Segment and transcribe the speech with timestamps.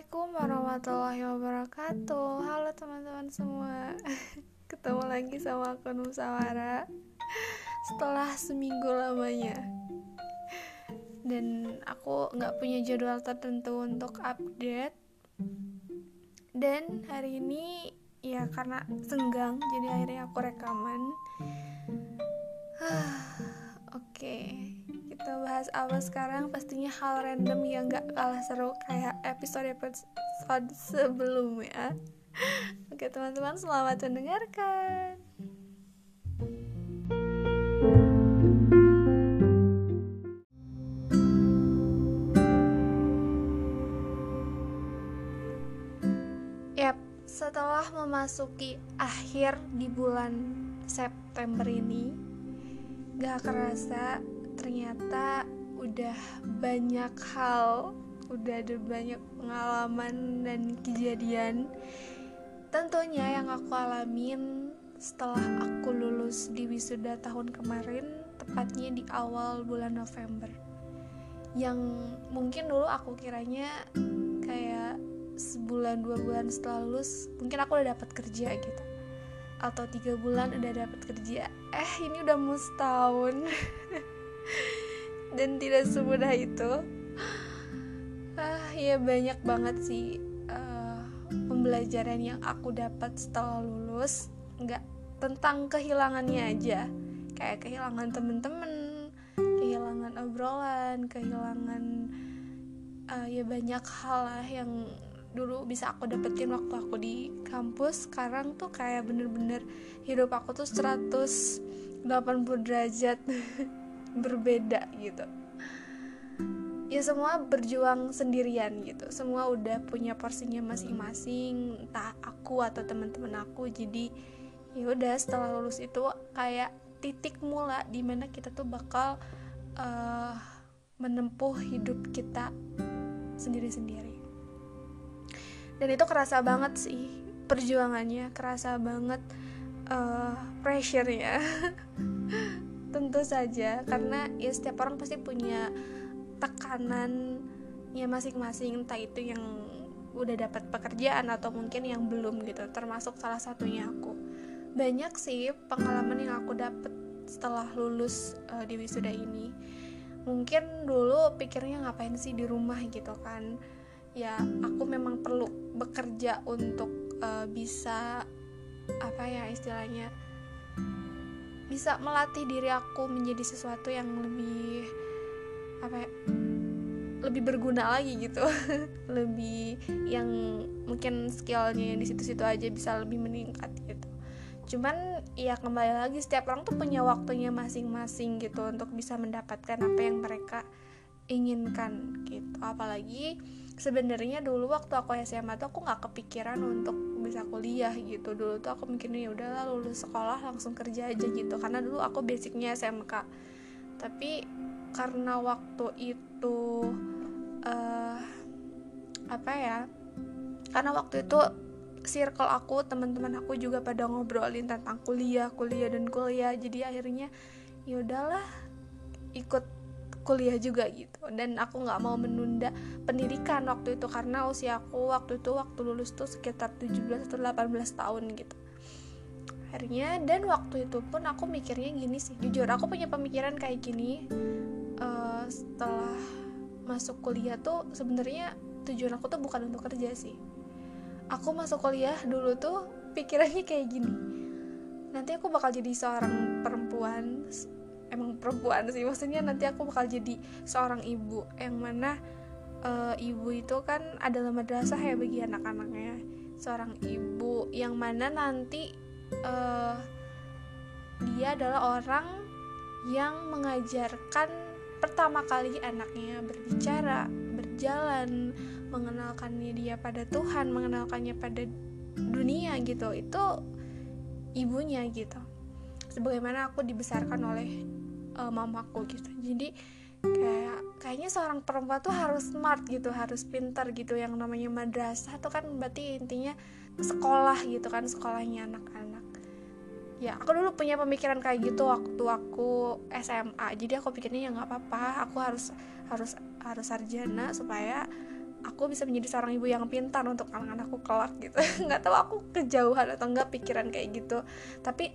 [0.00, 2.28] Assalamualaikum warahmatullahi wabarakatuh.
[2.40, 3.92] Halo teman-teman semua.
[4.72, 6.88] Ketemu lagi sama aku Nusawara
[7.84, 9.60] Setelah seminggu lamanya.
[11.20, 14.96] Dan aku gak punya jadwal tertentu untuk update.
[16.56, 17.92] Dan hari ini
[18.24, 21.02] ya karena senggang Jadi akhirnya aku rekaman.
[23.92, 24.00] Oke.
[24.16, 24.69] okay
[25.20, 31.92] kita bahas apa sekarang pastinya hal random yang gak kalah seru kayak episode-episode sebelumnya
[32.88, 35.20] Oke teman-teman selamat mendengarkan.
[46.80, 46.96] Yap,
[47.28, 50.32] setelah memasuki akhir di bulan
[50.88, 52.30] September ini
[53.20, 54.16] Gak kerasa
[54.60, 55.48] ternyata
[55.80, 56.18] udah
[56.60, 57.96] banyak hal
[58.30, 61.66] udah ada banyak pengalaman dan kejadian.
[62.70, 68.06] Tentunya yang aku alamin setelah aku lulus di wisuda tahun kemarin
[68.38, 70.46] tepatnya di awal bulan November.
[71.58, 71.80] Yang
[72.30, 73.66] mungkin dulu aku kiranya
[74.46, 75.02] kayak
[75.34, 78.82] sebulan dua bulan setelah lulus mungkin aku udah dapat kerja gitu.
[79.58, 81.50] Atau tiga bulan udah dapat kerja.
[81.74, 83.34] Eh ini udah mau setahun
[85.34, 86.82] dan tidak semudah itu.
[88.40, 90.16] Ah ya banyak banget sih
[90.48, 94.32] uh, pembelajaran yang aku dapat setelah lulus.
[94.58, 94.82] Nggak
[95.20, 96.88] tentang kehilangannya aja.
[97.36, 98.72] Kayak kehilangan temen-temen
[99.40, 101.84] kehilangan obrolan kehilangan
[103.08, 104.88] uh, ya banyak hal lah yang
[105.30, 108.10] dulu bisa aku dapetin waktu aku di kampus.
[108.10, 109.62] Sekarang tuh kayak bener-bener
[110.02, 112.08] hidup aku tuh 180
[112.66, 113.18] derajat
[114.16, 115.24] berbeda gitu.
[116.90, 119.06] Ya semua berjuang sendirian gitu.
[119.14, 123.70] Semua udah punya porsinya masing-masing entah aku atau teman-teman aku.
[123.70, 124.10] Jadi
[124.74, 126.02] ya udah setelah lulus itu
[126.34, 129.22] kayak titik mula di mana kita tuh bakal
[129.78, 130.34] uh,
[130.98, 132.50] menempuh hidup kita
[133.38, 134.18] sendiri-sendiri.
[135.80, 137.08] Dan itu kerasa banget sih
[137.48, 139.18] perjuangannya kerasa banget
[139.90, 141.42] uh, pressure-nya
[143.10, 143.82] tentu saja.
[143.82, 145.74] Karena ya setiap orang pasti punya
[146.38, 147.42] tekanan
[147.90, 149.42] ya masing-masing entah itu yang
[150.14, 152.70] udah dapat pekerjaan atau mungkin yang belum gitu.
[152.70, 154.14] Termasuk salah satunya aku.
[154.78, 156.94] Banyak sih pengalaman yang aku dapat
[157.26, 159.50] setelah lulus uh, di wisuda ini.
[160.22, 163.58] Mungkin dulu pikirnya ngapain sih di rumah gitu kan.
[164.14, 168.22] Ya aku memang perlu bekerja untuk uh, bisa
[169.02, 170.10] apa ya istilahnya
[171.70, 174.90] bisa melatih diri aku menjadi sesuatu yang lebih
[175.80, 176.10] apa ya,
[177.22, 178.42] lebih berguna lagi gitu.
[179.16, 179.78] Lebih
[180.10, 180.28] yang
[180.90, 184.08] mungkin skillnya di situ-situ aja bisa lebih meningkat gitu.
[184.70, 190.00] Cuman ya kembali lagi setiap orang tuh punya waktunya masing-masing gitu untuk bisa mendapatkan apa
[190.02, 190.66] yang mereka
[191.30, 192.58] inginkan gitu.
[192.62, 193.38] Apalagi
[193.80, 196.92] sebenarnya dulu waktu aku SMA tuh aku nggak kepikiran untuk
[197.24, 198.36] bisa kuliah gitu.
[198.36, 201.56] Dulu tuh aku mikirnya ya udahlah lulus sekolah langsung kerja aja gitu.
[201.56, 203.24] Karena dulu aku basicnya SMK
[204.00, 204.48] tapi
[204.96, 206.88] karena waktu itu
[207.68, 208.18] uh,
[209.28, 209.78] apa ya
[210.72, 211.38] karena waktu itu
[212.00, 216.52] circle aku teman-teman aku juga pada ngobrolin tentang kuliah kuliah dan kuliah.
[216.56, 217.28] Jadi akhirnya
[217.84, 218.44] ya udahlah
[219.36, 219.79] ikut
[220.30, 221.18] kuliah juga gitu.
[221.34, 222.70] Dan aku nggak mau menunda
[223.02, 227.98] pendidikan waktu itu karena usia aku waktu itu waktu lulus tuh sekitar 17 atau 18
[227.98, 228.54] tahun gitu.
[229.74, 232.38] Akhirnya dan waktu itu pun aku mikirnya gini sih.
[232.38, 234.30] Jujur aku punya pemikiran kayak gini
[235.02, 236.14] uh, setelah
[236.86, 238.54] masuk kuliah tuh sebenarnya
[238.86, 240.38] tujuan aku tuh bukan untuk kerja sih.
[241.30, 242.86] Aku masuk kuliah dulu tuh
[243.18, 244.14] pikirannya kayak gini.
[245.10, 247.50] Nanti aku bakal jadi seorang perempuan
[248.10, 249.06] emang perempuan sih.
[249.06, 250.36] Maksudnya nanti aku bakal jadi
[250.66, 251.46] seorang ibu.
[251.56, 252.10] Yang mana
[252.84, 256.20] uh, ibu itu kan adalah madrasah ya bagi anak-anaknya.
[256.60, 258.92] Seorang ibu yang mana nanti
[259.46, 259.96] uh,
[261.36, 262.26] dia adalah orang
[263.08, 264.48] yang mengajarkan
[265.00, 267.24] pertama kali anaknya berbicara
[267.56, 268.52] berjalan
[268.92, 271.64] mengenalkannya dia pada Tuhan mengenalkannya pada
[272.18, 273.16] dunia gitu.
[273.16, 273.64] Itu
[274.52, 275.40] ibunya gitu.
[276.10, 277.99] Sebagaimana aku dibesarkan oleh
[278.40, 279.30] uh, mamaku gitu.
[279.44, 279.68] Jadi
[280.20, 284.16] kayak kayaknya seorang perempuan tuh harus smart gitu harus pintar gitu.
[284.16, 286.56] Yang namanya madrasah tuh kan berarti intinya
[286.96, 289.24] sekolah gitu kan sekolahnya anak-anak.
[290.20, 294.68] Ya aku dulu punya pemikiran kayak gitu waktu aku SMA jadi aku pikirnya ya nggak
[294.68, 295.72] apa-apa aku harus
[296.12, 298.04] harus harus sarjana supaya
[298.64, 301.56] aku bisa menjadi seorang ibu yang pintar untuk anak-anakku kelak gitu.
[301.88, 304.44] Nggak tahu aku kejauhan atau enggak pikiran kayak gitu.
[304.84, 305.12] Tapi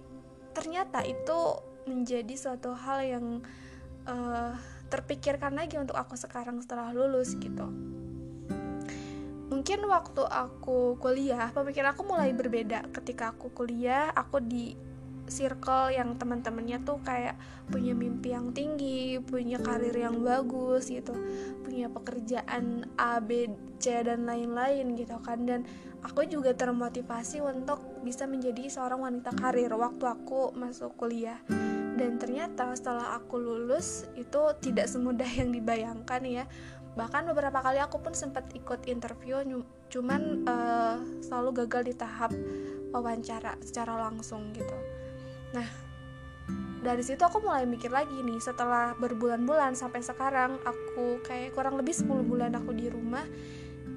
[0.55, 3.25] ternyata itu menjadi suatu hal yang
[4.09, 4.53] uh,
[4.89, 7.65] terpikirkan lagi untuk aku sekarang setelah lulus gitu.
[9.45, 14.09] Mungkin waktu aku kuliah pemikiran aku mulai berbeda ketika aku kuliah.
[14.17, 14.73] Aku di
[15.25, 17.37] circle yang teman-temannya tuh kayak
[17.69, 21.13] punya mimpi yang tinggi, punya karir yang bagus gitu,
[21.65, 23.49] punya pekerjaan A, B,
[23.81, 25.45] C dan lain-lain gitu kan.
[25.45, 25.65] Dan
[26.05, 31.41] aku juga termotivasi untuk bisa menjadi seorang wanita karir waktu aku masuk kuliah
[31.95, 36.45] dan ternyata setelah aku lulus itu tidak semudah yang dibayangkan ya.
[36.95, 39.43] Bahkan beberapa kali aku pun sempat ikut interview
[39.91, 42.31] cuman uh, selalu gagal di tahap
[42.91, 44.75] wawancara secara langsung gitu.
[45.51, 45.67] Nah,
[46.83, 51.91] dari situ aku mulai mikir lagi nih setelah berbulan-bulan sampai sekarang aku kayak kurang lebih
[51.91, 53.25] 10 bulan aku di rumah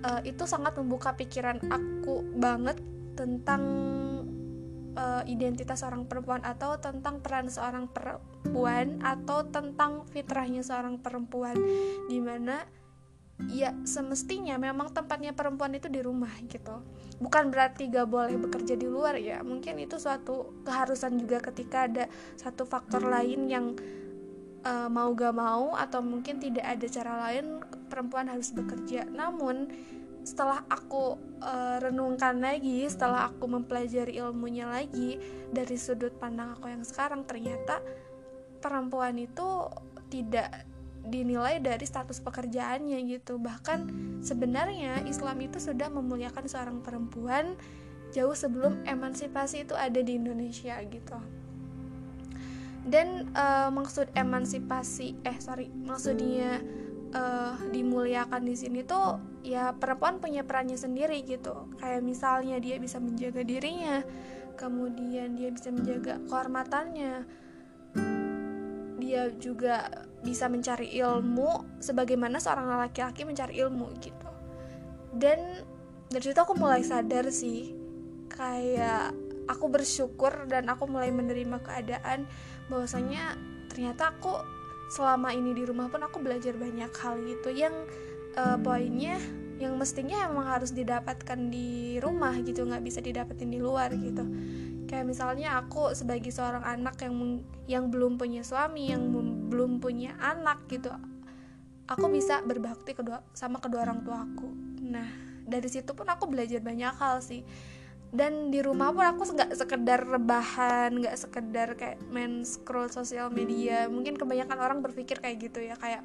[0.08, 2.80] uh, itu sangat membuka pikiran aku banget
[3.12, 3.62] tentang
[4.98, 11.54] uh, identitas seorang perempuan atau tentang peran seorang perempuan atau tentang fitrahnya seorang perempuan.
[12.10, 12.66] Di mana
[13.46, 16.82] ya semestinya memang tempatnya perempuan itu di rumah gitu.
[17.22, 19.46] Bukan berarti gak boleh bekerja di luar ya.
[19.46, 23.78] Mungkin itu suatu keharusan juga ketika ada satu faktor lain yang
[24.66, 29.06] uh, mau gak mau atau mungkin tidak ada cara lain perempuan harus bekerja.
[29.06, 29.70] Namun
[30.28, 35.16] setelah aku uh, renungkan lagi setelah aku mempelajari ilmunya lagi
[35.48, 37.80] dari sudut pandang aku yang sekarang ternyata
[38.60, 39.72] perempuan itu
[40.12, 40.68] tidak
[41.08, 43.40] dinilai dari status pekerjaannya gitu.
[43.40, 43.88] Bahkan
[44.20, 47.56] sebenarnya Islam itu sudah memuliakan seorang perempuan
[48.12, 51.16] jauh sebelum emansipasi itu ada di Indonesia gitu.
[52.84, 56.60] Dan uh, maksud emansipasi eh sorry maksudnya
[57.12, 61.72] uh, dimuliakan di sini tuh ya perempuan punya perannya sendiri gitu.
[61.80, 64.04] Kayak misalnya dia bisa menjaga dirinya
[64.58, 67.22] kemudian dia bisa menjaga kehormatannya.
[68.98, 69.86] Dia juga
[70.26, 74.28] bisa mencari ilmu sebagaimana seorang laki-laki mencari ilmu gitu.
[75.14, 75.62] Dan
[76.10, 77.72] dari situ aku mulai sadar sih
[78.28, 79.14] kayak
[79.48, 82.28] aku bersyukur dan aku mulai menerima keadaan
[82.68, 83.38] bahwasanya
[83.72, 84.36] ternyata aku
[84.92, 87.72] selama ini di rumah pun aku belajar banyak hal gitu yang
[88.38, 89.18] uh, poinnya
[89.58, 94.22] yang mestinya emang harus didapatkan di rumah gitu nggak bisa didapetin di luar gitu.
[94.86, 99.10] Kayak misalnya aku sebagai seorang anak yang yang belum punya suami yang
[99.50, 100.88] belum punya anak gitu
[101.88, 104.48] aku bisa berbakti kedua sama kedua orang tua aku.
[104.84, 105.08] Nah
[105.48, 107.42] dari situ pun aku belajar banyak hal sih.
[108.08, 113.88] Dan di rumah pun aku nggak sekedar rebahan nggak sekedar kayak main scroll sosial media.
[113.88, 116.04] Mungkin kebanyakan orang berpikir kayak gitu ya kayak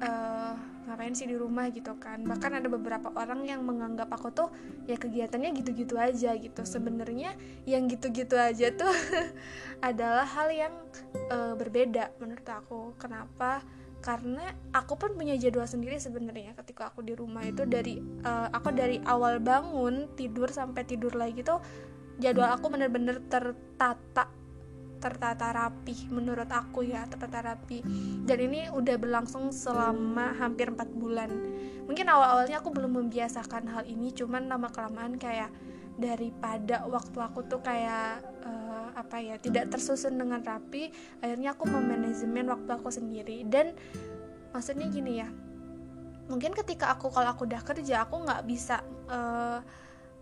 [0.00, 0.54] uh,
[0.84, 2.22] ngapain sih di rumah gitu kan.
[2.24, 4.48] Bahkan ada beberapa orang yang menganggap aku tuh
[4.84, 6.62] ya kegiatannya gitu-gitu aja gitu.
[6.64, 8.92] Sebenarnya yang gitu-gitu aja tuh
[9.88, 10.74] adalah hal yang
[11.32, 12.94] uh, berbeda menurut aku.
[13.00, 13.64] Kenapa?
[14.04, 18.76] Karena aku pun punya jadwal sendiri sebenarnya ketika aku di rumah itu dari uh, aku
[18.76, 21.64] dari awal bangun tidur sampai tidur lagi tuh
[22.20, 24.43] jadwal aku bener-bener tertata
[25.04, 27.84] tertata rapi menurut aku ya tertata rapi.
[28.24, 31.28] Dan ini udah berlangsung selama hampir 4 bulan.
[31.84, 35.52] Mungkin awal-awalnya aku belum membiasakan hal ini cuman lama kelamaan kayak
[36.00, 40.90] daripada waktu aku tuh kayak uh, apa ya tidak tersusun dengan rapi
[41.22, 43.44] akhirnya aku memanajemen waktu aku sendiri.
[43.44, 43.76] Dan
[44.56, 45.28] maksudnya gini ya
[46.24, 48.80] mungkin ketika aku kalau aku udah kerja aku nggak bisa
[49.12, 49.60] uh,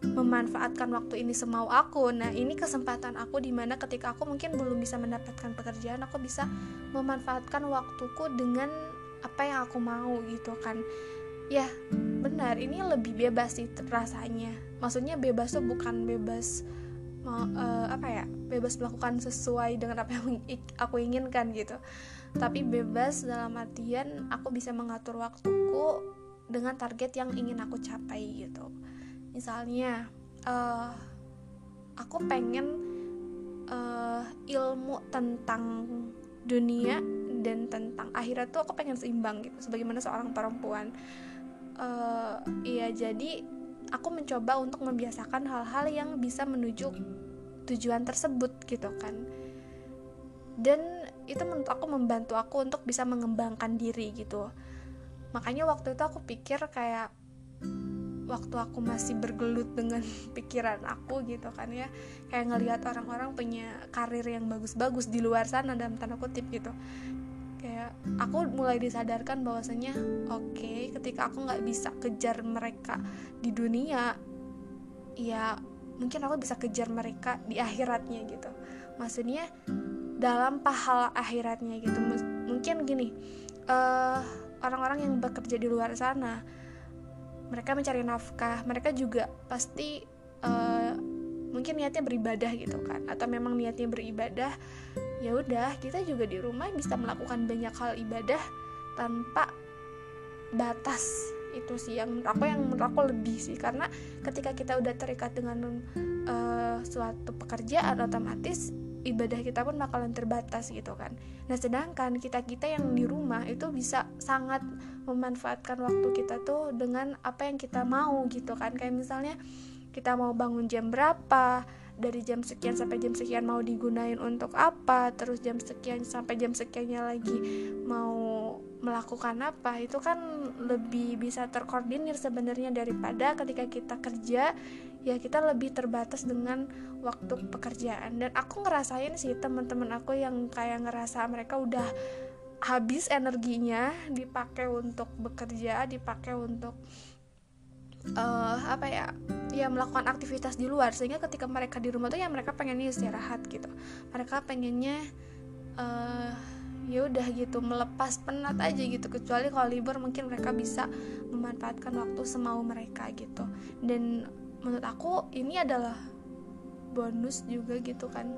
[0.02, 2.11] memanfaatkan waktu ini semau aku.
[2.11, 6.50] Nah, ini kesempatan aku di mana ketika aku mungkin belum bisa mendapatkan pekerjaan, aku bisa
[6.90, 8.68] memanfaatkan waktuku dengan
[9.23, 10.82] apa yang aku mau gitu kan.
[11.47, 11.71] Ya,
[12.23, 14.50] benar, ini lebih bebas sih rasanya.
[14.82, 16.66] Maksudnya bebas tuh bukan bebas
[17.23, 18.25] mau uh, apa ya?
[18.26, 20.42] Bebas melakukan sesuai dengan apa yang
[20.82, 21.78] aku inginkan gitu.
[22.35, 26.02] Tapi bebas dalam artian aku bisa mengatur waktuku
[26.50, 28.68] dengan target yang ingin aku capai gitu
[29.33, 30.07] misalnya
[30.45, 30.93] uh,
[31.97, 32.79] aku pengen
[33.69, 35.89] uh, ilmu tentang
[36.45, 37.01] dunia
[37.43, 40.93] dan tentang akhirat tuh aku pengen seimbang gitu sebagaimana seorang perempuan.
[41.81, 43.43] Uh, iya jadi
[43.91, 46.93] aku mencoba untuk membiasakan hal-hal yang bisa menuju
[47.67, 49.27] tujuan tersebut gitu kan.
[50.53, 54.53] Dan itu menurut aku membantu aku untuk bisa mengembangkan diri gitu.
[55.33, 57.09] Makanya waktu itu aku pikir kayak
[58.26, 60.02] waktu aku masih bergelut dengan
[60.37, 61.88] pikiran aku gitu kan ya.
[62.31, 66.71] Kayak ngelihat orang-orang punya karir yang bagus-bagus di luar sana dalam tanda kutip gitu.
[67.62, 69.95] Kayak aku mulai disadarkan bahwasanya
[70.31, 72.99] oke okay, ketika aku nggak bisa kejar mereka
[73.38, 74.19] di dunia
[75.14, 75.55] ya
[76.00, 78.50] mungkin aku bisa kejar mereka di akhiratnya gitu.
[78.99, 79.47] Maksudnya
[80.19, 81.99] dalam pahala akhiratnya gitu.
[82.50, 83.14] Mungkin gini
[83.71, 84.21] eh,
[84.62, 86.62] orang-orang yang bekerja di luar sana
[87.52, 90.00] mereka mencari nafkah mereka juga pasti
[90.40, 90.97] uh,
[91.52, 94.56] mungkin niatnya beribadah gitu kan atau memang niatnya beribadah
[95.21, 98.40] ya udah kita juga di rumah bisa melakukan banyak hal ibadah
[98.97, 99.52] tanpa
[100.52, 101.32] batas.
[101.52, 103.88] Itu sih yang menurut aku yang menurut aku lebih sih karena
[104.25, 105.85] ketika kita udah terikat dengan
[106.28, 111.14] uh, suatu pekerjaan otomatis ibadah kita pun bakalan terbatas gitu kan.
[111.50, 114.62] Nah sedangkan kita kita yang di rumah itu bisa sangat
[115.06, 118.75] memanfaatkan waktu kita tuh dengan apa yang kita mau gitu kan.
[118.78, 119.35] Kayak misalnya
[119.92, 125.12] kita mau bangun jam berapa dari jam sekian sampai jam sekian mau digunain untuk apa
[125.12, 127.38] terus jam sekian sampai jam sekiannya lagi
[127.85, 128.16] mau
[128.83, 130.19] melakukan apa itu kan
[130.59, 134.43] lebih bisa terkoordinir sebenarnya daripada ketika kita kerja
[135.07, 136.67] ya kita lebih terbatas dengan
[137.03, 138.19] waktu pekerjaan.
[138.19, 141.87] Dan aku ngerasain sih teman-teman aku yang kayak ngerasa mereka udah
[142.62, 146.79] habis energinya dipakai untuk bekerja dipakai untuk
[148.15, 149.07] uh, apa ya
[149.51, 150.95] ya melakukan aktivitas di luar.
[150.95, 153.71] Sehingga ketika mereka di rumah tuh ya mereka pengennya istirahat gitu.
[154.15, 155.03] Mereka pengennya
[155.79, 156.35] uh,
[156.91, 159.07] ya udah gitu melepas penat aja gitu.
[159.07, 160.87] Kecuali kalau libur mungkin mereka bisa
[161.31, 163.47] memanfaatkan waktu semau mereka gitu.
[163.83, 164.27] Dan
[164.62, 165.99] menurut aku ini adalah
[166.95, 168.31] bonus juga gitu kan.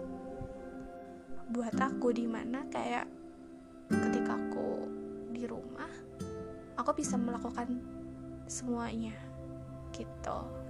[1.53, 3.07] Buat aku di mana kayak
[3.93, 4.89] ketika aku
[5.35, 5.91] di rumah
[6.81, 7.81] aku bisa melakukan
[8.49, 9.13] semuanya
[9.93, 10.64] gitu